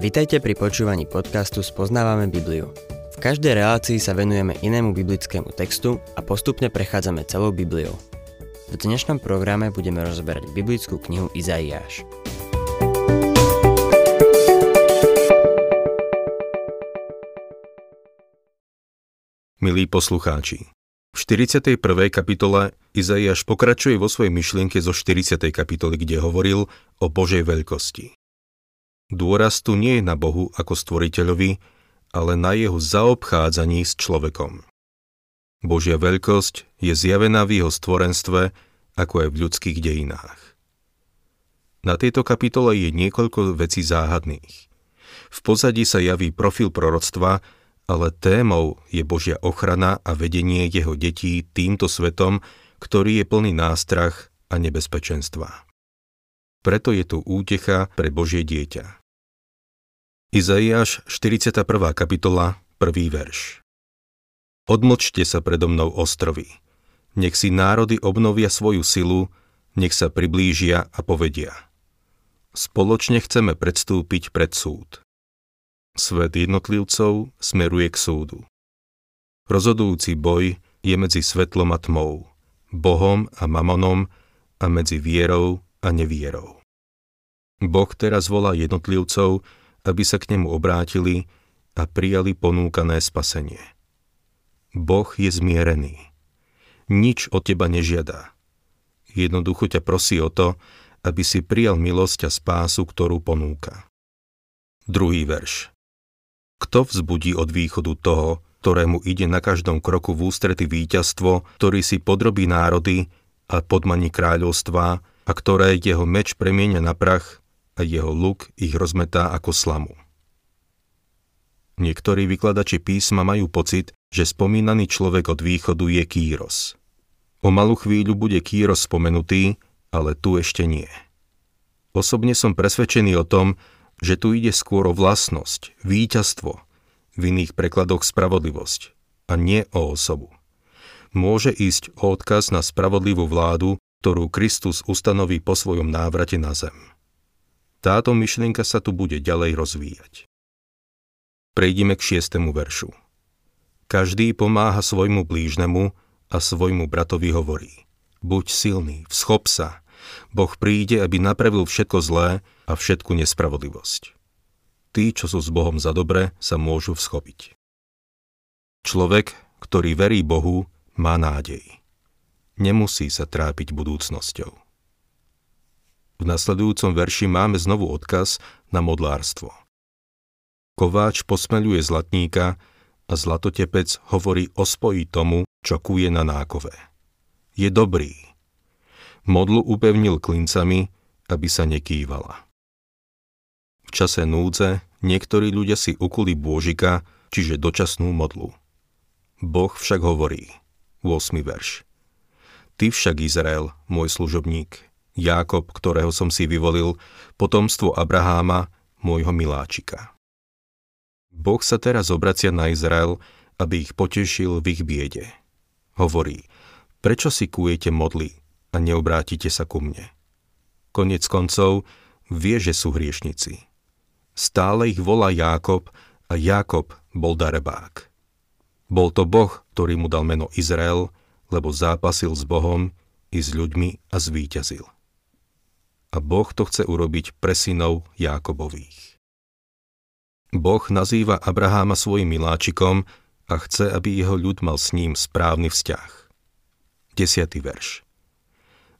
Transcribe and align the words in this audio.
Vitajte 0.00 0.40
pri 0.40 0.56
počúvaní 0.56 1.04
podcastu 1.04 1.60
Spoznávame 1.60 2.24
Bibliu. 2.32 2.72
V 3.12 3.16
každej 3.20 3.52
relácii 3.52 4.00
sa 4.00 4.16
venujeme 4.16 4.56
inému 4.64 4.96
biblickému 4.96 5.52
textu 5.52 6.00
a 6.16 6.24
postupne 6.24 6.72
prechádzame 6.72 7.28
celou 7.28 7.52
Bibliou. 7.52 7.92
V 8.72 8.80
dnešnom 8.80 9.20
programe 9.20 9.68
budeme 9.68 10.00
rozberať 10.00 10.56
biblickú 10.56 10.96
knihu 11.04 11.28
Izaiáš. 11.36 12.08
Milí 19.60 19.84
poslucháči, 19.84 20.64
v 21.12 21.18
41. 21.20 21.76
kapitole 22.08 22.72
Izaiáš 22.96 23.44
pokračuje 23.44 24.00
vo 24.00 24.08
svojej 24.08 24.32
myšlienke 24.32 24.80
zo 24.80 24.96
40. 24.96 25.44
kapitoly, 25.52 26.00
kde 26.00 26.24
hovoril 26.24 26.72
o 26.96 27.06
Božej 27.12 27.44
veľkosti. 27.44 28.19
Dôraz 29.10 29.62
tu 29.66 29.74
nie 29.74 29.98
je 29.98 30.04
na 30.06 30.14
Bohu 30.14 30.54
ako 30.54 30.78
stvoriteľovi, 30.78 31.58
ale 32.14 32.32
na 32.38 32.54
jeho 32.54 32.78
zaobchádzaní 32.78 33.82
s 33.82 33.98
človekom. 33.98 34.62
Božia 35.60 36.00
veľkosť 36.00 36.64
je 36.80 36.94
zjavená 36.96 37.44
v 37.44 37.62
jeho 37.62 37.70
stvorenstve, 37.70 38.54
ako 38.96 39.14
aj 39.26 39.28
v 39.34 39.40
ľudských 39.46 39.78
dejinách. 39.82 40.40
Na 41.82 41.96
tejto 41.96 42.22
kapitole 42.24 42.76
je 42.76 42.92
niekoľko 42.92 43.56
vecí 43.56 43.80
záhadných. 43.80 44.68
V 45.30 45.38
pozadí 45.42 45.82
sa 45.88 45.98
javí 45.98 46.30
profil 46.30 46.70
proroctva, 46.70 47.40
ale 47.90 48.14
témou 48.14 48.78
je 48.92 49.02
Božia 49.02 49.40
ochrana 49.42 49.98
a 50.06 50.14
vedenie 50.14 50.70
jeho 50.70 50.94
detí 50.94 51.42
týmto 51.42 51.90
svetom, 51.90 52.44
ktorý 52.78 53.22
je 53.22 53.24
plný 53.26 53.52
nástrach 53.56 54.30
a 54.52 54.60
nebezpečenstva. 54.60 55.66
Preto 56.60 56.92
je 56.92 57.04
tu 57.08 57.24
útecha 57.24 57.88
pre 57.96 58.12
Božie 58.12 58.44
dieťa. 58.44 58.99
Izaiáš 60.30 61.02
41. 61.10 61.66
kapitola, 61.90 62.62
1. 62.78 63.10
verš. 63.10 63.66
Odmlčte 64.70 65.26
sa 65.26 65.42
predo 65.42 65.66
mnou 65.66 65.90
ostrovy. 65.90 66.46
Nech 67.18 67.34
si 67.34 67.50
národy 67.50 67.98
obnovia 67.98 68.46
svoju 68.46 68.86
silu, 68.86 69.26
nech 69.74 69.90
sa 69.90 70.06
priblížia 70.06 70.86
a 70.86 70.98
povedia. 71.02 71.50
Spoločne 72.54 73.18
chceme 73.18 73.58
predstúpiť 73.58 74.30
pred 74.30 74.54
súd. 74.54 75.02
Svet 75.98 76.38
jednotlivcov 76.38 77.34
smeruje 77.42 77.90
k 77.90 77.98
súdu. 77.98 78.46
Rozhodujúci 79.50 80.14
boj 80.14 80.62
je 80.86 80.94
medzi 80.94 81.26
svetlom 81.26 81.74
a 81.74 81.78
tmou, 81.82 82.30
Bohom 82.70 83.26
a 83.34 83.50
mamonom 83.50 84.06
a 84.62 84.70
medzi 84.70 85.02
vierou 85.02 85.58
a 85.82 85.90
nevierou. 85.90 86.62
Boh 87.58 87.90
teraz 87.98 88.30
volá 88.30 88.54
jednotlivcov, 88.54 89.42
aby 89.84 90.02
sa 90.04 90.20
k 90.20 90.36
nemu 90.36 90.50
obrátili 90.50 91.30
a 91.80 91.88
prijali 91.88 92.36
ponúkané 92.36 93.00
spasenie. 93.00 93.60
Boh 94.76 95.08
je 95.16 95.32
zmierený. 95.32 95.96
Nič 96.92 97.32
od 97.32 97.48
teba 97.48 97.66
nežiada. 97.72 98.36
Jednoducho 99.16 99.66
ťa 99.66 99.80
prosí 99.80 100.20
o 100.20 100.28
to, 100.28 100.60
aby 101.00 101.24
si 101.24 101.40
prijal 101.40 101.80
milosť 101.80 102.28
a 102.28 102.30
spásu, 102.30 102.84
ktorú 102.84 103.24
ponúka. 103.24 103.88
Druhý 104.84 105.24
verš. 105.24 105.72
Kto 106.60 106.84
vzbudí 106.84 107.32
od 107.32 107.48
východu 107.48 107.96
toho, 107.96 108.44
ktorému 108.60 109.00
ide 109.08 109.24
na 109.24 109.40
každom 109.40 109.80
kroku 109.80 110.12
v 110.12 110.28
ústrety 110.28 110.68
víťazstvo, 110.68 111.48
ktorý 111.56 111.80
si 111.80 111.96
podrobí 111.96 112.44
národy 112.44 113.08
a 113.48 113.64
podmaní 113.64 114.12
kráľovstva 114.12 115.00
a 115.00 115.32
ktoré 115.32 115.80
jeho 115.80 116.04
meč 116.04 116.36
premienia 116.36 116.84
na 116.84 116.92
prach 116.92 117.39
a 117.80 117.82
jeho 117.82 118.12
luk 118.12 118.52
ich 118.60 118.76
rozmetá 118.76 119.32
ako 119.32 119.56
slamu. 119.56 119.96
Niektorí 121.80 122.28
vykladači 122.28 122.76
písma 122.76 123.24
majú 123.24 123.48
pocit, 123.48 123.96
že 124.12 124.28
spomínaný 124.28 124.84
človek 124.84 125.32
od 125.32 125.40
východu 125.40 125.88
je 125.88 126.04
Kýros. 126.04 126.76
O 127.40 127.48
malú 127.48 127.72
chvíľu 127.72 128.12
bude 128.12 128.36
Kýros 128.44 128.84
spomenutý, 128.84 129.56
ale 129.88 130.12
tu 130.12 130.36
ešte 130.36 130.68
nie. 130.68 130.92
Osobne 131.96 132.36
som 132.36 132.52
presvedčený 132.52 133.16
o 133.16 133.24
tom, 133.24 133.56
že 134.04 134.20
tu 134.20 134.36
ide 134.36 134.52
skôr 134.52 134.92
o 134.92 134.94
vlastnosť, 134.94 135.80
víťazstvo, 135.80 136.60
v 137.16 137.22
iných 137.32 137.56
prekladoch 137.56 138.04
spravodlivosť 138.04 138.92
a 139.32 139.40
nie 139.40 139.64
o 139.72 139.96
osobu. 139.96 140.28
Môže 141.16 141.50
ísť 141.50 141.96
o 141.96 142.12
odkaz 142.12 142.52
na 142.52 142.60
spravodlivú 142.60 143.24
vládu, 143.24 143.80
ktorú 144.04 144.28
Kristus 144.28 144.84
ustanoví 144.84 145.40
po 145.40 145.56
svojom 145.56 145.88
návrate 145.88 146.36
na 146.36 146.52
zem. 146.52 146.76
Táto 147.80 148.12
myšlienka 148.12 148.60
sa 148.60 148.84
tu 148.84 148.92
bude 148.92 149.16
ďalej 149.16 149.56
rozvíjať. 149.56 150.28
Prejdime 151.56 151.96
k 151.96 152.02
šiestému 152.14 152.52
veršu. 152.52 152.92
Každý 153.90 154.36
pomáha 154.36 154.84
svojmu 154.84 155.24
blížnemu 155.26 155.96
a 156.30 156.36
svojmu 156.38 156.86
bratovi 156.86 157.34
hovorí. 157.34 157.88
Buď 158.20 158.52
silný, 158.52 159.08
vschop 159.08 159.48
sa. 159.48 159.80
Boh 160.30 160.52
príde, 160.60 161.00
aby 161.00 161.18
napravil 161.18 161.64
všetko 161.64 161.98
zlé 162.04 162.28
a 162.68 162.72
všetku 162.76 163.16
nespravodlivosť. 163.16 164.14
Tí, 164.92 165.04
čo 165.16 165.26
sú 165.26 165.40
s 165.40 165.48
Bohom 165.48 165.80
za 165.80 165.96
dobre, 165.96 166.36
sa 166.38 166.60
môžu 166.60 166.94
vschopiť. 166.94 167.56
Človek, 168.84 169.34
ktorý 169.64 169.96
verí 169.96 170.20
Bohu, 170.20 170.68
má 171.00 171.16
nádej. 171.16 171.80
Nemusí 172.60 173.08
sa 173.08 173.24
trápiť 173.24 173.72
budúcnosťou. 173.72 174.69
V 176.20 176.28
nasledujúcom 176.28 176.92
verši 176.92 177.24
máme 177.32 177.56
znovu 177.56 177.88
odkaz 177.88 178.44
na 178.68 178.84
modlárstvo. 178.84 179.56
Kováč 180.76 181.24
posmeľuje 181.24 181.80
zlatníka 181.80 182.60
a 183.08 183.12
zlatotepec 183.16 183.96
hovorí 184.12 184.52
o 184.52 184.68
spoji 184.68 185.08
tomu, 185.08 185.48
čo 185.64 185.80
kuje 185.80 186.12
na 186.12 186.20
nákove. 186.20 186.76
Je 187.56 187.72
dobrý. 187.72 188.12
Modlu 189.24 189.64
upevnil 189.64 190.20
klincami, 190.20 190.92
aby 191.32 191.48
sa 191.48 191.64
nekývala. 191.64 192.44
V 193.88 193.90
čase 193.96 194.28
núdze 194.28 194.84
niektorí 195.00 195.48
ľudia 195.48 195.80
si 195.80 195.96
ukuli 195.96 196.36
bôžika, 196.36 197.00
čiže 197.32 197.56
dočasnú 197.56 198.12
modlu. 198.12 198.52
Boh 199.40 199.72
však 199.72 200.04
hovorí, 200.04 200.52
8. 201.00 201.40
verš. 201.40 201.88
Ty 202.76 202.92
však, 202.92 203.24
Izrael, 203.24 203.72
môj 203.88 204.12
služobník, 204.12 204.89
Jákob, 205.20 205.68
ktorého 205.76 206.08
som 206.10 206.32
si 206.32 206.48
vyvolil, 206.48 206.96
potomstvo 207.36 207.92
Abraháma, 207.92 208.72
môjho 209.04 209.30
miláčika. 209.36 210.16
Boh 211.30 211.60
sa 211.60 211.76
teraz 211.76 212.08
obracia 212.08 212.50
na 212.50 212.72
Izrael, 212.72 213.20
aby 213.60 213.84
ich 213.84 213.92
potešil 213.92 214.64
v 214.64 214.66
ich 214.72 214.82
biede. 214.82 215.28
Hovorí, 216.00 216.48
prečo 217.04 217.28
si 217.28 217.46
kujete 217.46 217.92
modly 217.92 218.32
a 218.72 218.80
neobrátite 218.80 219.52
sa 219.52 219.68
ku 219.68 219.84
mne? 219.84 220.08
Konec 220.90 221.28
koncov 221.28 221.84
vie, 222.32 222.56
že 222.56 222.72
sú 222.72 222.96
hriešnici. 222.96 223.68
Stále 224.32 224.90
ich 224.90 224.98
volá 224.98 225.28
Jákob 225.30 225.92
a 226.26 226.34
Jákob 226.34 226.96
bol 227.12 227.36
darebák. 227.36 228.08
Bol 228.90 229.14
to 229.14 229.22
Boh, 229.22 229.62
ktorý 229.76 229.94
mu 230.00 230.10
dal 230.10 230.26
meno 230.26 230.50
Izrael, 230.58 231.12
lebo 231.52 231.70
zápasil 231.70 232.34
s 232.34 232.42
Bohom 232.42 232.90
i 233.30 233.38
s 233.38 233.54
ľuďmi 233.54 234.10
a 234.10 234.16
zvíťazil 234.18 234.99
a 236.10 236.18
Boh 236.18 236.50
to 236.50 236.66
chce 236.66 236.82
urobiť 236.86 237.38
pre 237.38 237.54
synov 237.54 238.06
Jákobových. 238.18 239.20
Boh 240.50 240.82
nazýva 240.90 241.38
Abraháma 241.38 241.94
svojim 241.94 242.26
miláčikom 242.26 243.06
a 243.46 243.54
chce, 243.62 243.94
aby 243.94 244.18
jeho 244.18 244.34
ľud 244.34 244.66
mal 244.66 244.74
s 244.74 244.90
ním 244.90 245.14
správny 245.14 245.70
vzťah. 245.70 246.10
10. 247.14 247.62
verš 247.62 248.02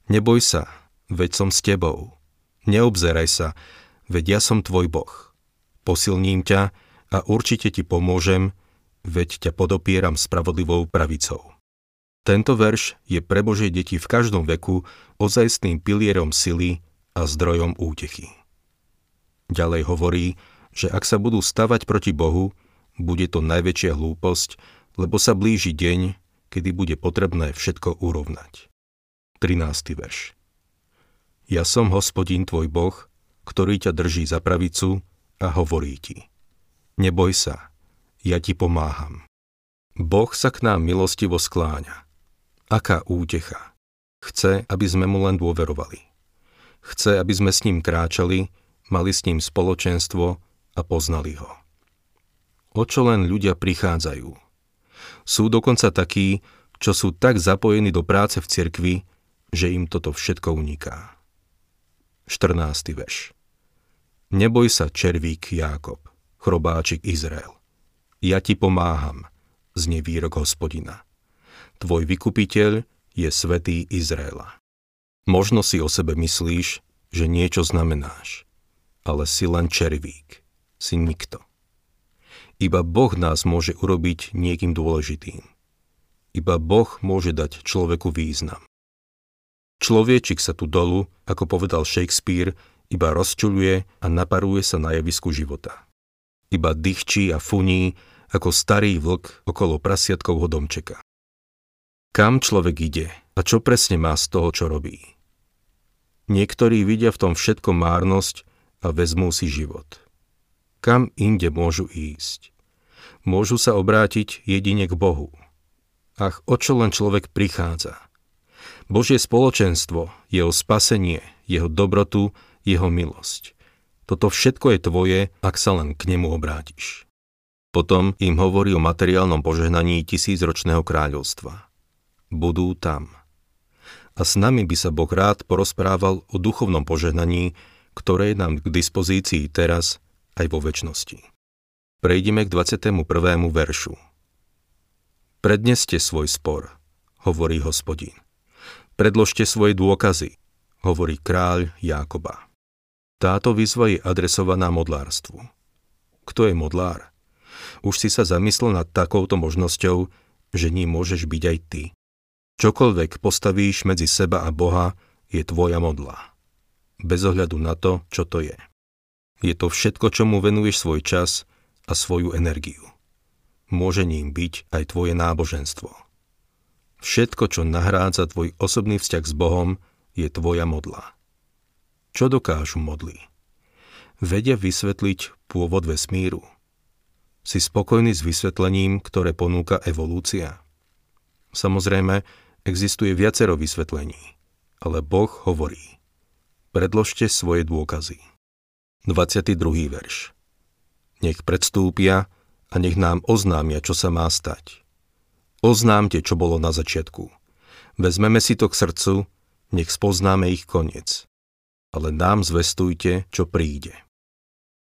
Neboj 0.07 0.39
sa, 0.39 0.71
veď 1.11 1.31
som 1.35 1.49
s 1.51 1.59
tebou. 1.63 2.15
Neobzeraj 2.71 3.29
sa, 3.31 3.49
veď 4.07 4.39
ja 4.39 4.41
som 4.43 4.63
tvoj 4.63 4.87
Boh. 4.87 5.11
Posilním 5.83 6.47
ťa 6.47 6.71
a 7.11 7.19
určite 7.27 7.75
ti 7.75 7.83
pomôžem, 7.83 8.55
veď 9.03 9.49
ťa 9.49 9.51
podopieram 9.55 10.15
spravodlivou 10.15 10.87
pravicou. 10.87 11.59
Tento 12.23 12.55
verš 12.55 13.01
je 13.11 13.19
pre 13.25 13.43
Božie 13.43 13.73
deti 13.73 13.99
v 13.99 14.07
každom 14.07 14.47
veku 14.47 14.87
ozajstným 15.19 15.83
pilierom 15.83 16.31
sily 16.31 16.85
a 17.15 17.27
zdrojom 17.27 17.77
útechy. 17.77 18.31
Ďalej 19.51 19.83
hovorí, 19.91 20.27
že 20.71 20.87
ak 20.87 21.03
sa 21.03 21.19
budú 21.19 21.43
stavať 21.43 21.85
proti 21.85 22.15
Bohu, 22.15 22.55
bude 22.95 23.27
to 23.27 23.43
najväčšia 23.43 23.97
hlúposť, 23.97 24.61
lebo 25.01 25.19
sa 25.19 25.35
blíži 25.35 25.75
deň, 25.75 26.15
kedy 26.51 26.71
bude 26.71 26.95
potrebné 26.99 27.55
všetko 27.55 27.99
urovnať. 27.99 28.71
13. 29.41 29.97
verš 29.97 30.37
Ja 31.49 31.65
som 31.65 31.91
hospodín 31.91 32.45
tvoj 32.45 32.69
Boh, 32.69 32.95
ktorý 33.49 33.81
ťa 33.81 33.97
drží 33.97 34.29
za 34.29 34.39
pravicu 34.39 35.01
a 35.41 35.49
hovorí 35.51 35.97
ti. 35.97 36.29
Neboj 37.01 37.33
sa, 37.33 37.73
ja 38.21 38.37
ti 38.39 38.53
pomáham. 38.53 39.25
Boh 39.97 40.31
sa 40.37 40.53
k 40.53 40.63
nám 40.63 40.85
milostivo 40.85 41.41
skláňa. 41.41 42.05
Aká 42.69 43.03
útecha. 43.09 43.75
Chce, 44.21 44.69
aby 44.69 44.87
sme 44.87 45.09
mu 45.09 45.25
len 45.25 45.41
dôverovali. 45.41 46.10
Chce, 46.81 47.21
aby 47.21 47.33
sme 47.37 47.53
s 47.53 47.63
ním 47.65 47.85
kráčali, 47.85 48.49
mali 48.89 49.11
s 49.13 49.25
ním 49.29 49.39
spoločenstvo 49.39 50.27
a 50.77 50.81
poznali 50.81 51.37
ho. 51.37 51.51
O 52.75 52.83
čo 52.87 53.07
len 53.07 53.27
ľudia 53.27 53.59
prichádzajú. 53.59 54.31
Sú 55.27 55.51
dokonca 55.51 55.91
takí, 55.91 56.41
čo 56.81 56.97
sú 56.97 57.13
tak 57.13 57.37
zapojení 57.37 57.93
do 57.93 58.01
práce 58.07 58.41
v 58.41 58.47
cirkvi, 58.47 58.95
že 59.51 59.69
im 59.75 59.91
toto 59.91 60.15
všetko 60.15 60.55
uniká. 60.55 61.19
14. 62.31 62.95
veš 62.95 63.35
Neboj 64.31 64.71
sa, 64.71 64.87
červík 64.87 65.51
Jákob, 65.51 65.99
chrobáčik 66.39 67.03
Izrael. 67.03 67.51
Ja 68.23 68.39
ti 68.39 68.55
pomáham, 68.55 69.27
znie 69.75 69.99
výrok 69.99 70.39
hospodina. 70.39 71.03
Tvoj 71.83 72.07
vykupiteľ 72.07 72.87
je 73.19 73.29
svetý 73.35 73.91
Izraela. 73.91 74.60
Možno 75.31 75.63
si 75.63 75.79
o 75.79 75.87
sebe 75.87 76.19
myslíš, 76.19 76.83
že 77.15 77.31
niečo 77.31 77.63
znamenáš, 77.63 78.51
ale 79.07 79.31
si 79.31 79.47
len 79.47 79.71
červík, 79.71 80.43
si 80.75 80.99
nikto. 80.99 81.39
Iba 82.59 82.83
Boh 82.83 83.15
nás 83.15 83.47
môže 83.47 83.79
urobiť 83.79 84.35
niekým 84.35 84.75
dôležitým. 84.75 85.47
Iba 86.35 86.59
Boh 86.59 86.99
môže 86.99 87.31
dať 87.31 87.63
človeku 87.63 88.11
význam. 88.11 88.59
Človečik 89.79 90.43
sa 90.43 90.51
tu 90.51 90.67
dolu, 90.67 91.07
ako 91.31 91.47
povedal 91.47 91.87
Shakespeare, 91.87 92.59
iba 92.91 93.15
rozčuluje 93.15 93.87
a 93.87 94.07
naparuje 94.11 94.67
sa 94.67 94.83
na 94.83 94.99
javisku 94.99 95.31
života. 95.31 95.87
Iba 96.51 96.75
dychčí 96.75 97.31
a 97.31 97.39
funí, 97.39 97.95
ako 98.35 98.51
starý 98.51 98.99
vlk 98.99 99.47
okolo 99.47 99.79
prasiatkovho 99.79 100.51
domčeka. 100.51 100.99
Kam 102.11 102.43
človek 102.43 102.77
ide 102.83 103.07
a 103.39 103.47
čo 103.47 103.63
presne 103.63 103.95
má 103.95 104.19
z 104.19 104.27
toho, 104.27 104.51
čo 104.51 104.67
robí? 104.67 105.20
Niektorí 106.31 106.87
vidia 106.87 107.11
v 107.11 107.19
tom 107.19 107.33
všetko 107.35 107.75
márnosť 107.75 108.47
a 108.87 108.95
vezmú 108.95 109.35
si 109.35 109.51
život. 109.51 109.99
Kam 110.79 111.11
inde 111.19 111.51
môžu 111.51 111.91
ísť? 111.91 112.55
Môžu 113.27 113.59
sa 113.59 113.75
obrátiť 113.75 114.47
jedine 114.47 114.87
k 114.87 114.95
Bohu. 114.95 115.35
Ach, 116.17 116.39
o 116.47 116.55
čo 116.55 116.79
len 116.79 116.95
človek 116.95 117.35
prichádza? 117.35 117.99
Božie 118.87 119.19
spoločenstvo, 119.19 120.09
jeho 120.31 120.55
spasenie, 120.55 121.21
jeho 121.51 121.67
dobrotu, 121.67 122.31
jeho 122.63 122.87
milosť. 122.87 123.59
Toto 124.07 124.31
všetko 124.31 124.67
je 124.75 124.79
tvoje, 124.79 125.21
ak 125.43 125.55
sa 125.59 125.83
len 125.83 125.99
k 125.99 126.15
nemu 126.15 126.31
obrátiš. 126.31 127.11
Potom 127.71 128.19
im 128.19 128.39
hovorí 128.39 128.75
o 128.75 128.83
materiálnom 128.83 129.43
požehnaní 129.47 130.03
tisícročného 130.03 130.83
kráľovstva. 130.83 131.71
Budú 132.31 132.75
tam. 132.75 133.20
A 134.21 134.23
s 134.29 134.37
nami 134.37 134.69
by 134.69 134.77
sa 134.77 134.93
Boh 134.93 135.09
rád 135.09 135.49
porozprával 135.49 136.29
o 136.29 136.37
duchovnom 136.37 136.85
požehnaní, 136.85 137.57
ktoré 137.97 138.37
je 138.37 138.37
nám 138.37 138.61
k 138.61 138.69
dispozícii 138.69 139.49
teraz 139.49 139.97
aj 140.37 140.53
vo 140.53 140.61
väčšnosti. 140.61 141.25
Prejdeme 142.05 142.45
k 142.45 142.53
21. 142.53 143.01
veršu. 143.49 143.97
Predneste 145.41 145.97
svoj 145.97 146.29
spor, 146.29 146.77
hovorí 147.25 147.65
hospodín. 147.65 148.13
Predložte 149.01 149.49
svoje 149.49 149.73
dôkazy, 149.73 150.37
hovorí 150.85 151.17
kráľ 151.17 151.73
Jákoba. 151.81 152.45
Táto 153.17 153.57
výzva 153.57 153.89
je 153.89 154.05
adresovaná 154.05 154.69
modlárstvu. 154.69 155.49
Kto 156.29 156.45
je 156.45 156.53
modlár? 156.53 157.09
Už 157.81 157.97
si 157.97 158.13
sa 158.13 158.29
zamyslel 158.29 158.77
nad 158.77 158.89
takouto 158.93 159.41
možnosťou, 159.41 160.13
že 160.53 160.69
ním 160.69 160.93
môžeš 160.93 161.25
byť 161.25 161.43
aj 161.49 161.59
ty. 161.73 161.83
Čokoľvek 162.61 163.25
postavíš 163.25 163.89
medzi 163.89 164.05
seba 164.05 164.45
a 164.45 164.53
Boha, 164.53 164.93
je 165.33 165.41
tvoja 165.41 165.81
modla. 165.81 166.37
Bez 167.01 167.25
ohľadu 167.25 167.57
na 167.57 167.73
to, 167.73 168.05
čo 168.13 168.29
to 168.29 168.45
je. 168.45 168.59
Je 169.41 169.57
to 169.57 169.73
všetko, 169.73 170.13
čomu 170.13 170.45
venuješ 170.45 170.85
svoj 170.85 171.01
čas 171.01 171.49
a 171.89 171.97
svoju 171.97 172.37
energiu 172.37 172.91
môže 173.71 174.03
ním 174.03 174.35
byť 174.35 174.69
aj 174.75 174.83
tvoje 174.93 175.15
náboženstvo. 175.17 175.91
Všetko, 177.01 177.45
čo 177.49 177.63
nahrádza 177.65 178.29
tvoj 178.29 178.53
osobný 178.61 179.01
vzťah 179.01 179.25
s 179.25 179.33
Bohom, 179.33 179.81
je 180.13 180.29
tvoja 180.29 180.69
modla. 180.69 181.17
Čo 182.13 182.29
dokážu 182.29 182.83
modly? 182.83 183.17
Vedia 184.21 184.59
vysvetliť 184.59 185.49
pôvod 185.49 185.89
vesmíru. 185.89 186.45
Si 187.41 187.57
spokojný 187.57 188.13
s 188.13 188.21
vysvetlením, 188.21 189.01
ktoré 189.01 189.33
ponúka 189.33 189.81
evolúcia? 189.89 190.61
Samozrejme, 191.57 192.21
existuje 192.65 193.17
viacero 193.17 193.57
vysvetlení, 193.57 194.37
ale 194.81 195.01
Boh 195.01 195.31
hovorí. 195.49 196.01
Predložte 196.71 197.27
svoje 197.27 197.67
dôkazy. 197.67 198.23
22. 199.09 199.57
verš. 199.91 200.31
Nech 201.25 201.43
predstúpia 201.43 202.31
a 202.71 202.75
nech 202.79 202.95
nám 202.95 203.25
oznámia, 203.27 203.83
čo 203.83 203.97
sa 203.97 204.13
má 204.13 204.29
stať. 204.31 204.85
Oznámte, 205.61 206.23
čo 206.25 206.39
bolo 206.39 206.57
na 206.57 206.73
začiatku. 206.73 207.29
Vezmeme 208.01 208.41
si 208.41 208.57
to 208.57 208.71
k 208.71 208.79
srdcu, 208.79 209.15
nech 209.77 209.91
spoznáme 209.93 210.49
ich 210.49 210.65
koniec. 210.65 211.29
Ale 211.91 212.15
nám 212.15 212.47
zvestujte, 212.47 213.27
čo 213.35 213.45
príde. 213.51 213.93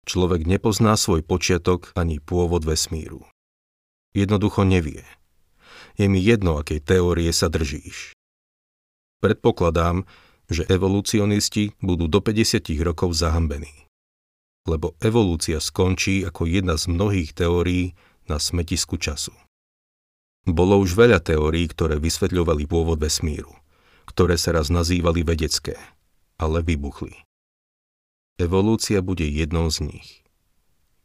Človek 0.05 0.45
nepozná 0.45 0.99
svoj 0.99 1.23
počiatok 1.23 1.95
ani 1.95 2.19
pôvod 2.19 2.63
vesmíru. 2.67 3.25
Jednoducho 4.13 4.67
nevie. 4.67 5.07
Je 5.99 6.09
mi 6.09 6.21
jedno, 6.21 6.57
akej 6.57 6.81
teórie 6.81 7.29
sa 7.29 7.49
držíš. 7.49 8.17
Predpokladám, 9.21 10.03
že 10.49 10.67
evolucionisti 10.67 11.77
budú 11.79 12.09
do 12.09 12.19
50 12.19 12.65
rokov 12.83 13.15
zahambení 13.15 13.83
lebo 14.63 14.95
evolúcia 15.03 15.59
skončí 15.59 16.23
ako 16.23 16.47
jedna 16.47 16.79
z 16.79 16.87
mnohých 16.87 17.35
teórií 17.35 17.95
na 18.31 18.39
smetisku 18.39 18.95
času. 18.95 19.35
Bolo 20.43 20.79
už 20.79 20.95
veľa 20.95 21.23
teórií, 21.23 21.67
ktoré 21.71 21.99
vysvetľovali 21.99 22.67
pôvod 22.67 22.99
vesmíru, 22.99 23.51
ktoré 24.07 24.35
sa 24.35 24.55
raz 24.55 24.67
nazývali 24.71 25.23
vedecké, 25.23 25.75
ale 26.39 26.63
vybuchli. 26.63 27.15
Evolúcia 28.39 28.99
bude 28.99 29.23
jednou 29.23 29.71
z 29.71 29.87
nich. 29.87 30.07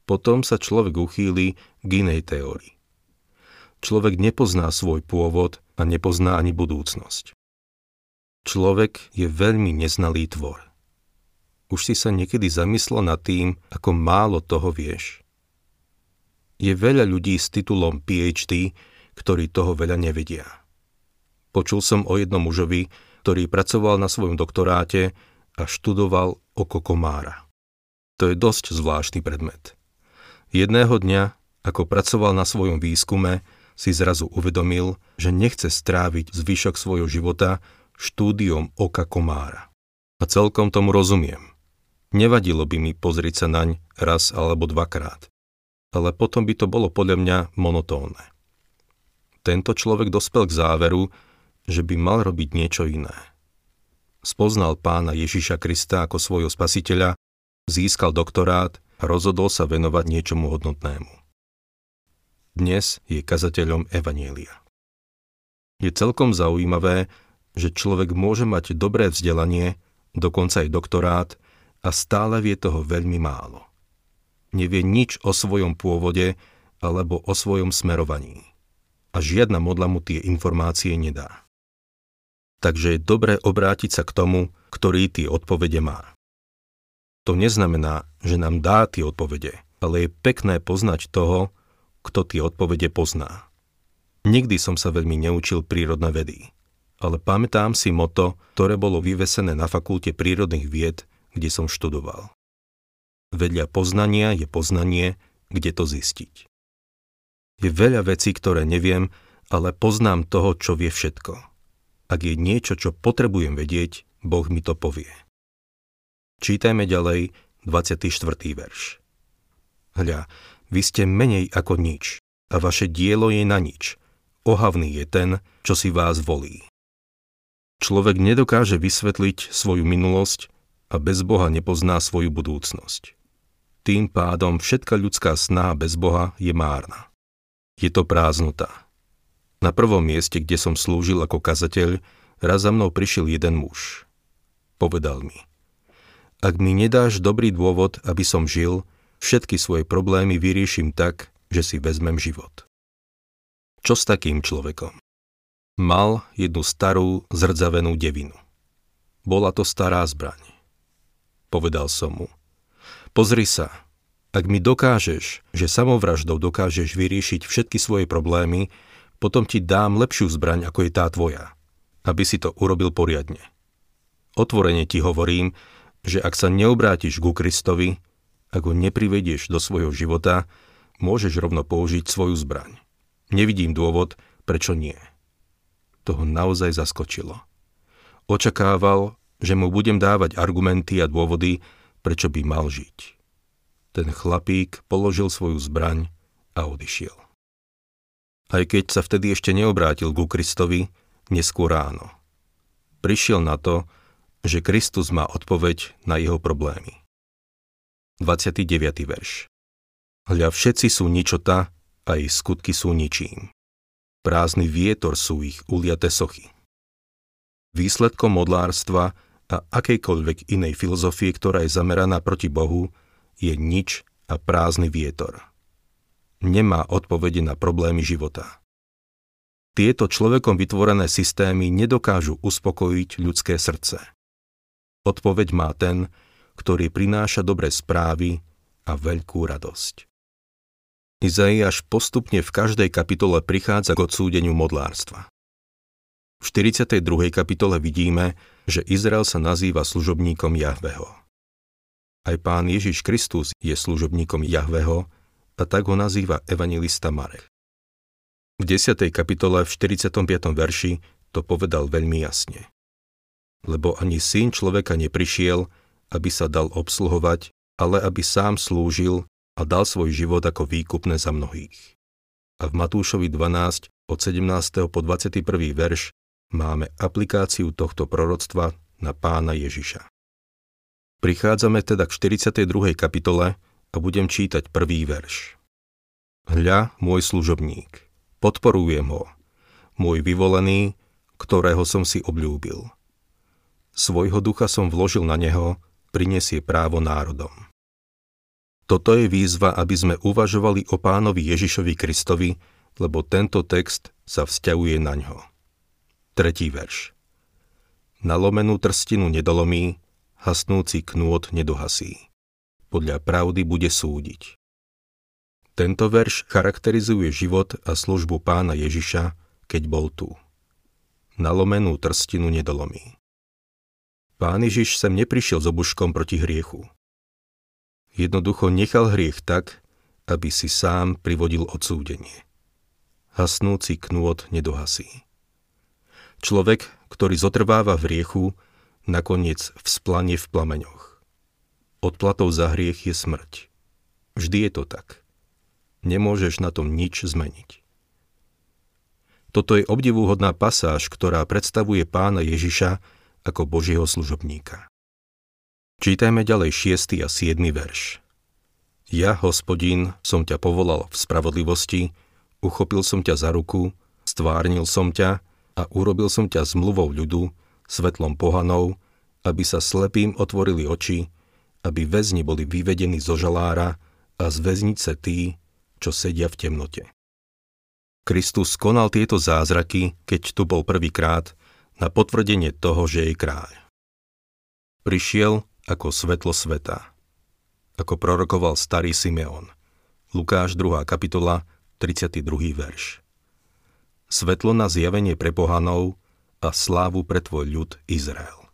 Potom 0.08 0.42
sa 0.42 0.56
človek 0.56 0.96
uchýli 0.96 1.54
k 1.84 1.90
inej 1.90 2.24
teórii. 2.24 2.77
Človek 3.78 4.18
nepozná 4.18 4.68
svoj 4.74 5.06
pôvod 5.06 5.62
a 5.78 5.86
nepozná 5.86 6.34
ani 6.38 6.50
budúcnosť. 6.50 7.34
Človek 8.48 9.12
je 9.14 9.28
veľmi 9.28 9.76
neznalý 9.76 10.26
tvor. 10.26 10.58
Už 11.68 11.92
si 11.92 11.94
sa 11.94 12.08
niekedy 12.08 12.48
zamyslel 12.48 13.04
nad 13.04 13.20
tým, 13.20 13.60
ako 13.68 13.92
málo 13.92 14.40
toho 14.40 14.72
vieš? 14.72 15.20
Je 16.58 16.74
veľa 16.74 17.06
ľudí 17.06 17.36
s 17.38 17.52
titulom 17.52 18.00
PhD, 18.02 18.72
ktorí 19.14 19.52
toho 19.52 19.76
veľa 19.76 20.00
nevedia. 20.00 20.48
Počul 21.52 21.84
som 21.84 22.08
o 22.08 22.16
jednom 22.16 22.42
mužovi, 22.42 22.88
ktorý 23.22 23.46
pracoval 23.46 24.00
na 24.00 24.08
svojom 24.08 24.34
doktoráte 24.34 25.12
a 25.58 25.62
študoval 25.68 26.40
oko 26.56 26.78
komára. 26.80 27.46
To 28.18 28.32
je 28.32 28.34
dosť 28.34 28.74
zvláštny 28.74 29.20
predmet. 29.22 29.78
Jedného 30.50 30.96
dňa, 30.96 31.36
ako 31.68 31.84
pracoval 31.84 32.32
na 32.32 32.48
svojom 32.48 32.80
výskume, 32.80 33.44
si 33.78 33.94
zrazu 33.94 34.26
uvedomil, 34.26 34.98
že 35.22 35.30
nechce 35.30 35.70
stráviť 35.70 36.34
zvyšok 36.34 36.74
svojho 36.74 37.06
života 37.06 37.62
štúdiom 37.94 38.74
oka 38.74 39.06
komára. 39.06 39.70
A 40.18 40.26
celkom 40.26 40.74
tomu 40.74 40.90
rozumiem. 40.90 41.54
Nevadilo 42.10 42.66
by 42.66 42.76
mi 42.82 42.92
pozrieť 42.98 43.46
sa 43.46 43.48
naň 43.52 43.78
raz 43.94 44.34
alebo 44.34 44.66
dvakrát, 44.66 45.30
ale 45.94 46.10
potom 46.10 46.42
by 46.42 46.58
to 46.58 46.66
bolo 46.66 46.90
podľa 46.90 47.16
mňa 47.22 47.38
monotónne. 47.54 48.34
Tento 49.46 49.70
človek 49.76 50.10
dospel 50.10 50.50
k 50.50 50.56
záveru, 50.58 51.14
že 51.68 51.86
by 51.86 51.94
mal 51.94 52.26
robiť 52.26 52.48
niečo 52.56 52.88
iné. 52.88 53.14
Spoznal 54.24 54.74
pána 54.74 55.14
Ježiša 55.14 55.60
Krista 55.62 56.02
ako 56.02 56.18
svojho 56.18 56.50
spasiteľa, 56.50 57.14
získal 57.70 58.10
doktorát 58.10 58.82
a 58.98 59.06
rozhodol 59.06 59.46
sa 59.52 59.68
venovať 59.68 60.04
niečomu 60.10 60.50
hodnotnému. 60.50 61.27
Dnes 62.58 62.98
je 63.06 63.22
kazateľom 63.22 63.86
Evanielia. 63.94 64.50
Je 65.78 65.94
celkom 65.94 66.34
zaujímavé, 66.34 67.06
že 67.54 67.70
človek 67.70 68.18
môže 68.18 68.50
mať 68.50 68.74
dobré 68.74 69.14
vzdelanie, 69.14 69.78
dokonca 70.10 70.66
aj 70.66 70.74
doktorát, 70.74 71.30
a 71.86 71.94
stále 71.94 72.42
vie 72.42 72.58
toho 72.58 72.82
veľmi 72.82 73.22
málo. 73.22 73.62
Nevie 74.50 74.82
nič 74.82 75.22
o 75.22 75.30
svojom 75.30 75.78
pôvode 75.78 76.34
alebo 76.82 77.22
o 77.22 77.30
svojom 77.30 77.70
smerovaní. 77.70 78.42
A 79.14 79.22
žiadna 79.22 79.62
modla 79.62 79.86
mu 79.86 80.02
tie 80.02 80.18
informácie 80.18 80.98
nedá. 80.98 81.46
Takže 82.58 82.98
je 82.98 83.06
dobré 83.06 83.38
obrátiť 83.38 83.94
sa 83.94 84.02
k 84.02 84.10
tomu, 84.10 84.50
ktorý 84.74 85.06
tie 85.06 85.30
odpovede 85.30 85.78
má. 85.78 86.10
To 87.22 87.38
neznamená, 87.38 88.02
že 88.18 88.34
nám 88.34 88.66
dá 88.66 88.90
tie 88.90 89.06
odpovede, 89.06 89.62
ale 89.78 90.10
je 90.10 90.16
pekné 90.26 90.58
poznať 90.58 91.06
toho, 91.14 91.54
kto 92.04 92.26
tie 92.26 92.40
odpovede 92.42 92.90
pozná. 92.92 93.48
Nikdy 94.26 94.58
som 94.60 94.74
sa 94.74 94.90
veľmi 94.90 95.16
neučil 95.28 95.64
prírodné 95.64 96.10
vedy, 96.12 96.50
ale 96.98 97.22
pamätám 97.22 97.72
si 97.72 97.94
moto, 97.94 98.36
ktoré 98.58 98.74
bolo 98.74 98.98
vyvesené 98.98 99.54
na 99.54 99.70
fakulte 99.70 100.10
prírodných 100.12 100.66
vied 100.66 101.08
kde 101.38 101.48
som 101.52 101.66
študoval. 101.70 102.32
Vedľa 103.30 103.68
poznania 103.68 104.32
je 104.32 104.48
poznanie, 104.48 105.20
kde 105.52 105.70
to 105.70 105.84
zistiť. 105.84 106.48
Je 107.62 107.70
veľa 107.70 108.06
vecí, 108.06 108.32
ktoré 108.32 108.64
neviem, 108.64 109.14
ale 109.52 109.70
poznám 109.70 110.24
toho, 110.26 110.58
čo 110.58 110.74
vie 110.78 110.88
všetko. 110.88 111.34
Ak 112.08 112.20
je 112.24 112.34
niečo, 112.38 112.74
čo 112.78 112.90
potrebujem 112.96 113.54
vedieť, 113.58 114.02
Boh 114.24 114.46
mi 114.48 114.64
to 114.64 114.72
povie. 114.72 115.10
Čítajme 116.40 116.88
ďalej 116.88 117.34
24. 117.66 118.08
verš. 118.54 119.02
Hľa, 119.98 120.30
vy 120.68 120.80
ste 120.84 121.08
menej 121.08 121.52
ako 121.52 121.80
nič 121.80 122.20
a 122.48 122.56
vaše 122.60 122.88
dielo 122.88 123.28
je 123.28 123.44
na 123.44 123.60
nič. 123.60 124.00
Ohavný 124.48 124.88
je 124.88 125.04
ten, 125.04 125.30
čo 125.60 125.76
si 125.76 125.92
vás 125.92 126.24
volí. 126.24 126.64
Človek 127.78 128.18
nedokáže 128.18 128.80
vysvetliť 128.80 129.52
svoju 129.52 129.84
minulosť 129.84 130.48
a 130.88 130.96
bez 130.96 131.20
Boha 131.22 131.52
nepozná 131.52 132.00
svoju 132.00 132.32
budúcnosť. 132.32 133.14
Tým 133.84 134.08
pádom 134.08 134.58
všetka 134.58 134.98
ľudská 134.98 135.36
snaha 135.36 135.76
bez 135.78 135.94
Boha 135.94 136.32
je 136.40 136.50
márna. 136.56 137.08
Je 137.78 137.92
to 137.92 138.02
prázdnota. 138.02 138.68
Na 139.62 139.70
prvom 139.70 140.02
mieste, 140.02 140.42
kde 140.42 140.58
som 140.58 140.74
slúžil 140.74 141.22
ako 141.22 141.38
kazateľ, 141.38 142.02
raz 142.42 142.66
za 142.66 142.70
mnou 142.74 142.90
prišiel 142.90 143.30
jeden 143.30 143.58
muž. 143.58 144.06
Povedal 144.78 145.22
mi, 145.22 145.38
ak 146.38 146.62
mi 146.62 146.70
nedáš 146.70 147.18
dobrý 147.18 147.50
dôvod, 147.50 147.98
aby 148.06 148.22
som 148.22 148.46
žil, 148.46 148.86
všetky 149.22 149.58
svoje 149.58 149.84
problémy 149.86 150.38
vyriešim 150.38 150.94
tak, 150.94 151.30
že 151.50 151.62
si 151.62 151.76
vezmem 151.78 152.18
život. 152.18 152.66
Čo 153.82 153.94
s 153.94 154.04
takým 154.04 154.42
človekom? 154.42 154.98
Mal 155.78 156.26
jednu 156.34 156.66
starú 156.66 157.22
zrdzavenú 157.30 157.94
devinu. 157.94 158.34
Bola 159.22 159.54
to 159.54 159.62
stará 159.62 160.02
zbraň. 160.08 160.40
Povedal 161.48 161.86
som 161.86 162.12
mu, 162.12 162.28
pozri 163.14 163.46
sa, 163.46 163.70
ak 164.34 164.44
mi 164.44 164.60
dokážeš, 164.60 165.40
že 165.54 165.66
samovraždou 165.66 166.36
dokážeš 166.36 166.92
vyriešiť 166.92 167.48
všetky 167.48 167.80
svoje 167.80 168.04
problémy, 168.04 168.68
potom 169.16 169.48
ti 169.48 169.58
dám 169.58 169.96
lepšiu 169.96 170.28
zbraň, 170.28 170.68
ako 170.68 170.84
je 170.84 170.90
tá 170.92 171.08
tvoja, 171.08 171.56
aby 172.04 172.22
si 172.22 172.36
to 172.36 172.52
urobil 172.60 172.92
poriadne. 172.92 173.40
Otvorene 174.36 174.84
ti 174.84 175.00
hovorím, 175.00 175.56
že 176.06 176.22
ak 176.22 176.36
sa 176.38 176.46
neobrátiš 176.52 177.18
ku 177.18 177.34
Kristovi, 177.34 177.98
ak 178.48 178.62
ho 178.64 178.72
neprivedieš 178.72 179.52
do 179.52 179.60
svojho 179.60 179.92
života, 179.92 180.48
môžeš 180.98 181.38
rovno 181.38 181.62
použiť 181.62 182.08
svoju 182.08 182.34
zbraň. 182.34 182.80
Nevidím 183.28 183.76
dôvod, 183.76 184.16
prečo 184.48 184.72
nie. 184.72 184.96
To 186.08 186.24
naozaj 186.24 186.72
zaskočilo. 186.72 187.44
Očakával, 188.28 189.16
že 189.40 189.52
mu 189.52 189.68
budem 189.68 190.00
dávať 190.00 190.40
argumenty 190.40 191.00
a 191.00 191.06
dôvody, 191.06 191.60
prečo 192.00 192.32
by 192.32 192.40
mal 192.44 192.72
žiť. 192.72 193.16
Ten 193.92 194.08
chlapík 194.12 194.84
položil 194.88 195.28
svoju 195.28 195.60
zbraň 195.60 196.08
a 196.56 196.64
odišiel. 196.68 197.14
Aj 198.48 198.64
keď 198.64 198.88
sa 198.88 199.04
vtedy 199.04 199.36
ešte 199.36 199.52
neobrátil 199.52 200.08
ku 200.16 200.24
Kristovi, 200.24 200.88
neskôr 201.28 201.68
ráno. 201.68 202.08
Prišiel 203.04 203.44
na 203.44 203.60
to, 203.60 203.84
že 204.40 204.64
Kristus 204.64 205.12
má 205.12 205.28
odpoveď 205.28 205.92
na 206.08 206.16
jeho 206.16 206.40
problémy. 206.40 207.07
29. 208.18 209.06
verš 209.06 209.46
Hľa 210.26 210.50
všetci 210.50 210.90
sú 210.90 211.06
ničota 211.06 211.70
a 212.02 212.12
ich 212.18 212.34
skutky 212.34 212.74
sú 212.74 212.90
ničím. 212.90 213.54
Prázdny 214.26 214.66
vietor 214.66 215.14
sú 215.14 215.46
ich 215.46 215.62
uliate 215.70 216.10
sochy. 216.10 216.50
Výsledkom 217.78 218.34
modlárstva 218.34 219.14
a 219.46 219.56
akejkoľvek 219.70 220.50
inej 220.50 220.74
filozofie, 220.74 221.30
ktorá 221.30 221.62
je 221.62 221.70
zameraná 221.70 222.18
proti 222.18 222.50
Bohu, 222.50 222.90
je 223.38 223.54
nič 223.54 224.02
a 224.26 224.34
prázdny 224.34 224.90
vietor. 224.90 225.38
Nemá 226.42 226.90
odpovede 226.90 227.38
na 227.38 227.54
problémy 227.54 228.02
života. 228.02 228.58
Tieto 229.78 230.10
človekom 230.10 230.58
vytvorené 230.58 231.06
systémy 231.06 231.70
nedokážu 231.70 232.34
uspokojiť 232.42 233.22
ľudské 233.22 233.62
srdce. 233.62 234.02
Odpoveď 235.06 235.54
má 235.54 235.70
ten, 235.70 236.10
ktorý 236.58 236.90
prináša 236.90 237.46
dobré 237.46 237.70
správy 237.70 238.42
a 238.82 238.98
veľkú 238.98 239.46
radosť. 239.46 240.10
Izaiáš 241.22 241.86
postupne 241.86 242.42
v 242.42 242.50
každej 242.50 242.90
kapitole 242.90 243.38
prichádza 243.42 243.94
k 243.94 244.02
odsúdeniu 244.06 244.54
modlárstva. 244.54 245.30
V 246.38 246.46
42. 246.50 247.02
kapitole 247.34 247.78
vidíme, 247.82 248.38
že 248.66 248.82
Izrael 248.86 249.26
sa 249.26 249.42
nazýva 249.42 249.82
služobníkom 249.82 250.54
Jahveho. 250.54 251.10
Aj 252.26 252.36
pán 252.38 252.70
Ježiš 252.70 253.02
Kristus 253.02 253.50
je 253.58 253.74
služobníkom 253.74 254.46
Jahveho 254.46 255.10
a 255.58 255.62
tak 255.66 255.90
ho 255.90 255.98
nazýva 255.98 256.42
evangelista 256.46 257.10
Marek. 257.10 257.46
V 258.58 258.66
10. 258.66 259.10
kapitole 259.10 259.66
v 259.66 259.70
45. 259.70 260.54
verši 260.54 261.02
to 261.34 261.42
povedal 261.42 261.90
veľmi 261.90 262.22
jasne 262.22 262.70
lebo 263.66 263.98
ani 263.98 264.22
syn 264.22 264.54
človeka 264.54 264.94
neprišiel, 264.94 265.66
aby 266.12 266.30
sa 266.32 266.46
dal 266.48 266.72
obsluhovať, 266.72 267.52
ale 267.78 268.02
aby 268.02 268.22
sám 268.24 268.56
slúžil 268.58 269.28
a 269.58 269.62
dal 269.66 269.84
svoj 269.84 270.10
život 270.10 270.42
ako 270.42 270.66
výkupné 270.66 271.18
za 271.20 271.34
mnohých. 271.34 271.96
A 272.58 272.66
v 272.70 272.72
Matúšovi 272.74 273.30
12 273.30 273.90
od 274.10 274.18
17. 274.18 274.90
po 274.90 275.00
21. 275.04 275.44
verš 275.76 276.10
máme 276.50 276.90
aplikáciu 276.98 277.70
tohto 277.70 278.08
proroctva 278.08 278.74
na 278.98 279.14
pána 279.14 279.54
Ježiša. 279.54 280.08
Prichádzame 281.18 281.82
teda 281.82 282.06
k 282.06 282.12
42. 282.14 282.94
kapitole 282.94 283.58
a 283.90 283.96
budem 283.98 284.26
čítať 284.30 284.70
prvý 284.70 285.06
verš. 285.06 285.58
Hľa, 286.48 286.96
môj 287.02 287.20
služobník, 287.20 288.08
podporujem 288.40 289.12
ho, 289.12 289.28
môj 290.00 290.24
vyvolený, 290.24 290.96
ktorého 291.36 291.84
som 291.84 292.08
si 292.08 292.24
obľúbil 292.24 292.88
svojho 293.98 294.38
ducha 294.38 294.70
som 294.70 294.86
vložil 294.86 295.26
na 295.26 295.34
neho, 295.34 295.74
prinesie 296.10 296.64
právo 296.64 296.98
národom. 296.98 297.52
Toto 298.88 299.12
je 299.12 299.28
výzva, 299.28 299.76
aby 299.76 299.92
sme 299.92 300.14
uvažovali 300.24 300.88
o 300.88 300.96
pánovi 300.96 301.44
Ježišovi 301.52 301.92
Kristovi, 301.92 302.56
lebo 302.96 303.20
tento 303.20 303.60
text 303.60 304.16
sa 304.24 304.48
vzťahuje 304.48 304.96
na 304.96 305.12
ňo. 305.20 305.44
Tretí 306.32 306.72
verš. 306.72 307.12
Nalomenú 308.24 308.80
trstinu 308.80 309.28
nedolomí, 309.28 310.00
hasnúci 310.40 311.04
knôt 311.04 311.52
nedohasí. 311.52 312.32
Podľa 312.88 313.20
pravdy 313.20 313.68
bude 313.68 313.92
súdiť. 313.92 314.56
Tento 315.76 316.08
verš 316.08 316.48
charakterizuje 316.48 317.28
život 317.30 317.76
a 317.84 317.92
službu 317.92 318.40
pána 318.40 318.72
Ježiša, 318.72 319.36
keď 319.68 319.82
bol 319.86 320.08
tu. 320.08 320.32
Nalomenú 321.36 322.00
trstinu 322.00 322.50
nedolomí. 322.50 323.17
Pán 324.38 324.62
Ježiš 324.62 325.02
sem 325.02 325.18
neprišiel 325.18 325.58
s 325.58 325.66
obuškom 325.66 326.14
proti 326.14 326.38
hriechu. 326.38 326.86
Jednoducho 328.14 328.70
nechal 328.70 329.10
hriech 329.10 329.42
tak, 329.42 329.82
aby 330.30 330.46
si 330.54 330.70
sám 330.70 331.18
privodil 331.18 331.66
odsúdenie. 331.66 332.46
Hasnúci 333.34 333.98
knôt 333.98 334.46
nedohasí. 334.54 335.26
Človek, 336.38 336.86
ktorý 337.10 337.34
zotrváva 337.34 337.98
v 337.98 338.06
hriechu, 338.06 338.44
nakoniec 339.10 339.74
vzplanie 339.82 340.38
v 340.38 340.46
plameňoch. 340.46 341.18
Odplatou 341.98 342.46
za 342.54 342.70
hriech 342.70 343.10
je 343.10 343.14
smrť. 343.18 343.66
Vždy 344.38 344.58
je 344.66 344.70
to 344.70 344.82
tak. 344.86 345.26
Nemôžeš 346.06 346.62
na 346.62 346.70
tom 346.70 346.94
nič 346.94 347.26
zmeniť. 347.26 347.82
Toto 349.50 349.74
je 349.74 349.82
obdivúhodná 349.82 350.54
pasáž, 350.54 351.10
ktorá 351.10 351.42
predstavuje 351.42 352.06
pána 352.06 352.38
Ježiša 352.38 353.02
ako 353.44 353.66
Božieho 353.66 354.06
služobníka. 354.06 354.88
Čítajme 355.98 356.46
ďalej 356.46 356.94
6. 356.94 357.22
a 357.22 357.28
7. 357.28 357.58
verš. 357.74 358.22
Ja, 359.10 359.34
hospodín, 359.34 360.14
som 360.22 360.46
ťa 360.46 360.62
povolal 360.62 361.10
v 361.10 361.16
spravodlivosti, 361.16 362.02
uchopil 362.62 363.02
som 363.02 363.26
ťa 363.26 363.34
za 363.34 363.50
ruku, 363.50 363.90
stvárnil 364.22 364.86
som 364.86 365.10
ťa 365.10 365.42
a 365.74 365.82
urobil 365.90 366.30
som 366.30 366.46
ťa 366.46 366.62
zmluvou 366.68 367.10
ľudu, 367.10 367.50
svetlom 367.88 368.38
pohanov, 368.38 369.00
aby 369.42 369.64
sa 369.64 369.80
slepým 369.82 370.36
otvorili 370.36 370.84
oči, 370.84 371.26
aby 371.82 372.04
väzni 372.04 372.44
boli 372.44 372.68
vyvedení 372.68 373.18
zo 373.18 373.34
žalára 373.34 373.96
a 374.38 374.44
z 374.52 374.56
väznice 374.62 375.18
tí, 375.18 375.58
čo 375.98 376.14
sedia 376.14 376.46
v 376.46 376.68
temnote. 376.68 377.02
Kristus 378.28 378.76
konal 378.76 379.08
tieto 379.08 379.40
zázraky, 379.40 380.14
keď 380.28 380.52
tu 380.52 380.62
bol 380.68 380.84
prvýkrát 380.84 381.57
na 381.98 382.08
potvrdenie 382.08 382.70
toho, 382.70 383.10
že 383.10 383.30
je 383.30 383.34
kráľ. 383.34 383.74
Prišiel 385.02 385.66
ako 385.90 386.14
svetlo 386.14 386.54
sveta, 386.54 387.10
ako 387.98 388.14
prorokoval 388.14 388.78
starý 388.78 389.10
Simeon. 389.10 389.66
Lukáš 390.30 390.78
2. 390.78 391.02
kapitola, 391.02 391.66
32. 391.98 392.46
verš. 392.76 393.24
Svetlo 394.30 394.76
na 394.76 394.86
zjavenie 394.86 395.34
pre 395.34 395.50
pohanov 395.50 396.14
a 396.62 396.70
slávu 396.70 397.24
pre 397.26 397.42
tvoj 397.42 397.66
ľud 397.66 397.90
Izrael. 398.06 398.68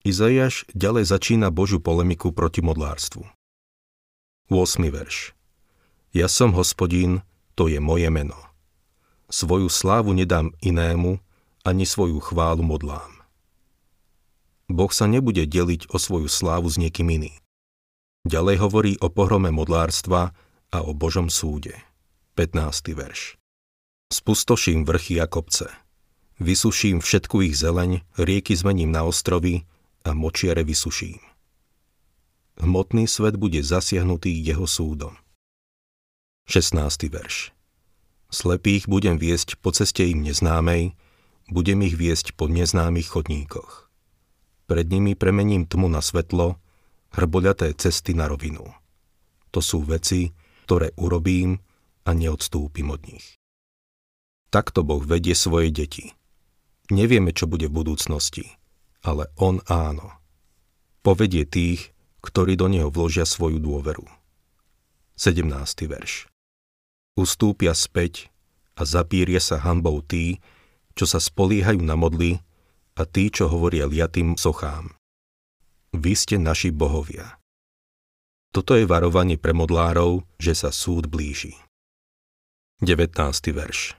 Izaiáš 0.00 0.64
ďalej 0.72 1.12
začína 1.12 1.52
Božiu 1.52 1.78
polemiku 1.78 2.32
proti 2.32 2.64
modlárstvu. 2.64 3.28
8. 4.48 4.82
verš 4.88 5.36
Ja 6.16 6.26
som 6.26 6.56
hospodín, 6.56 7.20
to 7.52 7.68
je 7.68 7.78
moje 7.78 8.08
meno. 8.08 8.40
Svoju 9.28 9.68
slávu 9.68 10.16
nedám 10.16 10.56
inému, 10.64 11.20
ani 11.64 11.84
svoju 11.84 12.20
chválu 12.20 12.64
modlám. 12.64 13.20
Boh 14.70 14.92
sa 14.94 15.10
nebude 15.10 15.42
deliť 15.44 15.90
o 15.90 15.98
svoju 15.98 16.30
slávu 16.30 16.70
s 16.70 16.78
niekým 16.78 17.10
iným. 17.10 17.38
Ďalej 18.22 18.56
hovorí 18.60 18.92
o 19.00 19.08
pohrome 19.10 19.50
modlárstva 19.50 20.36
a 20.70 20.78
o 20.84 20.94
Božom 20.94 21.32
súde. 21.32 21.74
15. 22.38 22.94
verš. 22.94 23.40
Spustoším 24.12 24.86
vrchy 24.86 25.18
a 25.18 25.26
kopce. 25.26 25.66
Vysuším 26.40 27.04
všetku 27.04 27.44
ich 27.50 27.58
zeleň, 27.58 28.00
rieky 28.16 28.56
zmením 28.56 28.94
na 28.94 29.04
ostrovy 29.04 29.66
a 30.06 30.16
močiare 30.16 30.64
vysuším. 30.64 31.20
Hmotný 32.60 33.08
svet 33.08 33.40
bude 33.40 33.60
zasiahnutý 33.64 34.32
jeho 34.36 34.68
súdom. 34.68 35.16
16. 36.48 37.08
verš. 37.08 37.56
Slepých 38.30 38.86
budem 38.86 39.16
viesť 39.18 39.58
po 39.58 39.72
ceste 39.72 40.06
im 40.06 40.22
neznámej, 40.22 40.92
budem 41.50 41.84
ich 41.84 41.98
viesť 41.98 42.38
po 42.38 42.46
neznámych 42.46 43.12
chodníkoch. 43.12 43.90
Pred 44.70 44.86
nimi 44.86 45.18
premením 45.18 45.66
tmu 45.66 45.90
na 45.90 45.98
svetlo, 45.98 46.56
hrboľaté 47.12 47.74
cesty 47.74 48.14
na 48.14 48.30
rovinu. 48.30 48.70
To 49.50 49.58
sú 49.58 49.82
veci, 49.82 50.30
ktoré 50.64 50.94
urobím 50.94 51.58
a 52.06 52.14
neodstúpim 52.14 52.86
od 52.94 53.02
nich. 53.10 53.34
Takto 54.54 54.86
Boh 54.86 55.02
vedie 55.02 55.34
svoje 55.34 55.74
deti. 55.74 56.14
Nevieme, 56.90 57.34
čo 57.34 57.50
bude 57.50 57.66
v 57.66 57.82
budúcnosti, 57.82 58.46
ale 59.02 59.30
On 59.38 59.58
áno. 59.66 60.22
Povedie 61.02 61.46
tých, 61.46 61.90
ktorí 62.22 62.54
do 62.54 62.70
Neho 62.70 62.90
vložia 62.90 63.26
svoju 63.26 63.58
dôveru. 63.58 64.06
17. 65.18 65.50
verš 65.90 66.30
ustúpia 67.20 67.76
späť 67.76 68.32
a 68.72 68.88
zapíria 68.88 69.38
sa 69.42 69.60
hanbou 69.60 70.00
tí, 70.00 70.40
čo 71.00 71.08
sa 71.08 71.16
spoliehajú 71.16 71.80
na 71.80 71.96
modly 71.96 72.44
a 72.92 73.08
tí, 73.08 73.32
čo 73.32 73.48
hovoria 73.48 73.88
liatým 73.88 74.36
sochám. 74.36 74.92
Vy 75.96 76.12
ste 76.12 76.36
naši 76.36 76.68
bohovia. 76.68 77.40
Toto 78.52 78.76
je 78.76 78.84
varovanie 78.84 79.40
pre 79.40 79.56
modlárov, 79.56 80.28
že 80.36 80.52
sa 80.52 80.68
súd 80.68 81.08
blíži. 81.08 81.56
19. 82.84 83.16
verš 83.56 83.96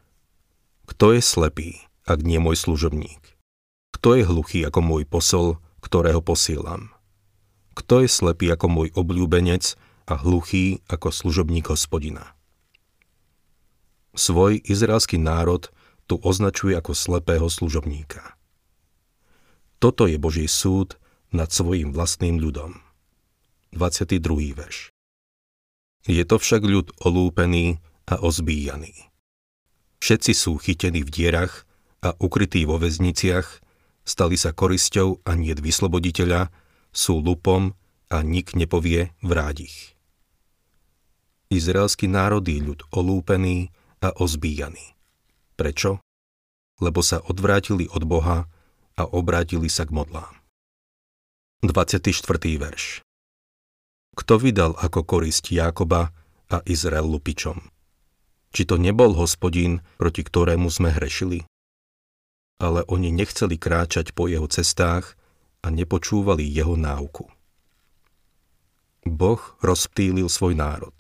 Kto 0.86 1.18
je 1.18 1.26
slepý, 1.26 1.82
ak 2.06 2.22
nie 2.22 2.38
môj 2.38 2.70
služobník? 2.70 3.34
Kto 3.98 4.22
je 4.22 4.24
hluchý 4.30 4.62
ako 4.70 4.86
môj 4.86 5.04
posol, 5.10 5.58
ktorého 5.82 6.22
posielam? 6.22 6.94
Kto 7.74 8.06
je 8.06 8.10
slepý 8.14 8.54
ako 8.54 8.70
môj 8.70 8.88
obľúbenec 8.94 9.74
a 10.06 10.22
hluchý 10.22 10.86
ako 10.86 11.10
služobník 11.10 11.66
hospodina? 11.66 12.38
Svoj 14.14 14.62
izraelský 14.62 15.18
národ 15.18 15.74
tu 16.12 16.20
označuje 16.20 16.76
ako 16.76 16.92
slepého 16.92 17.48
služobníka. 17.48 18.36
Toto 19.80 20.12
je 20.12 20.20
Boží 20.20 20.44
súd 20.52 21.00
nad 21.32 21.48
svojim 21.48 21.96
vlastným 21.96 22.36
ľudom. 22.36 22.84
22. 23.72 24.20
verš 24.52 24.92
Je 26.04 26.24
to 26.28 26.36
však 26.36 26.68
ľud 26.68 26.92
olúpený 27.08 27.80
a 28.12 28.20
ozbíjaný. 28.20 28.92
Všetci 30.04 30.36
sú 30.36 30.60
chytení 30.60 31.00
v 31.08 31.14
dierach 31.16 31.64
a 32.04 32.12
ukrytí 32.20 32.68
vo 32.68 32.76
väzniciach, 32.76 33.64
stali 34.04 34.36
sa 34.36 34.52
korisťou 34.52 35.24
a 35.24 35.32
niet 35.40 35.64
vysloboditeľa, 35.64 36.52
sú 36.92 37.24
lupom 37.24 37.72
a 38.12 38.20
nik 38.20 38.52
nepovie 38.60 39.16
vráť 39.24 39.64
ich. 39.64 39.96
Izraelský 41.48 42.12
národ 42.12 42.44
je 42.44 42.60
ľud 42.60 42.84
olúpený 42.92 43.72
a 44.04 44.12
ozbíjaní. 44.12 45.00
Prečo? 45.62 46.02
Lebo 46.82 47.06
sa 47.06 47.22
odvrátili 47.22 47.86
od 47.94 48.02
Boha 48.10 48.50
a 48.98 49.04
obrátili 49.06 49.70
sa 49.70 49.86
k 49.86 49.94
modlám. 49.94 50.42
24. 51.62 52.18
verš 52.58 53.06
Kto 54.18 54.42
vydal 54.42 54.74
ako 54.74 55.06
korist 55.06 55.54
Jákoba 55.54 56.18
a 56.50 56.66
Izrael 56.66 57.06
lupičom? 57.06 57.62
Či 58.50 58.66
to 58.66 58.82
nebol 58.82 59.14
hospodín, 59.14 59.86
proti 60.02 60.26
ktorému 60.26 60.66
sme 60.74 60.90
hrešili? 60.90 61.46
Ale 62.58 62.82
oni 62.90 63.14
nechceli 63.14 63.62
kráčať 63.62 64.18
po 64.18 64.26
jeho 64.26 64.50
cestách 64.50 65.14
a 65.62 65.70
nepočúvali 65.70 66.42
jeho 66.42 66.74
náuku. 66.74 67.30
Boh 69.06 69.42
rozptýlil 69.62 70.26
svoj 70.26 70.58
národ, 70.58 70.98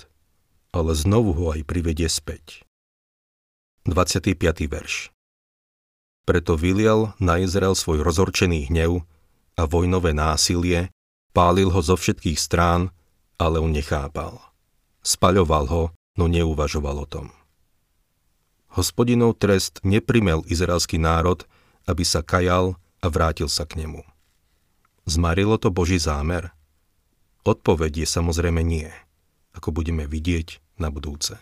ale 0.69 0.93
znovu 0.93 1.33
ho 1.33 1.49
aj 1.49 1.65
privedie 1.65 2.05
späť. 2.05 2.61
25. 3.81 4.37
verš 4.69 5.09
Preto 6.29 6.53
vylial 6.53 7.17
na 7.17 7.41
Izrael 7.41 7.73
svoj 7.73 8.05
rozhorčený 8.05 8.69
hnev 8.69 9.01
a 9.57 9.65
vojnové 9.65 10.13
násilie, 10.13 10.93
pálil 11.33 11.73
ho 11.73 11.81
zo 11.81 11.97
všetkých 11.97 12.37
strán, 12.37 12.93
ale 13.41 13.57
on 13.57 13.73
nechápal. 13.73 14.37
Spaľoval 15.01 15.65
ho, 15.65 15.83
no 16.13 16.29
neuvažoval 16.29 16.93
o 17.01 17.07
tom. 17.09 17.27
Hospodinov 18.77 19.41
trest 19.41 19.81
neprimel 19.81 20.45
izraelský 20.45 21.01
národ, 21.01 21.41
aby 21.89 22.05
sa 22.05 22.21
kajal 22.21 22.77
a 23.01 23.09
vrátil 23.09 23.49
sa 23.49 23.65
k 23.65 23.81
nemu. 23.81 24.05
Zmarilo 25.09 25.57
to 25.57 25.73
Boží 25.73 25.97
zámer? 25.97 26.53
Odpoveď 27.49 28.05
je 28.05 28.07
samozrejme 28.13 28.61
nie, 28.61 28.93
ako 29.57 29.73
budeme 29.73 30.05
vidieť 30.05 30.77
na 30.77 30.93
budúce. 30.93 31.41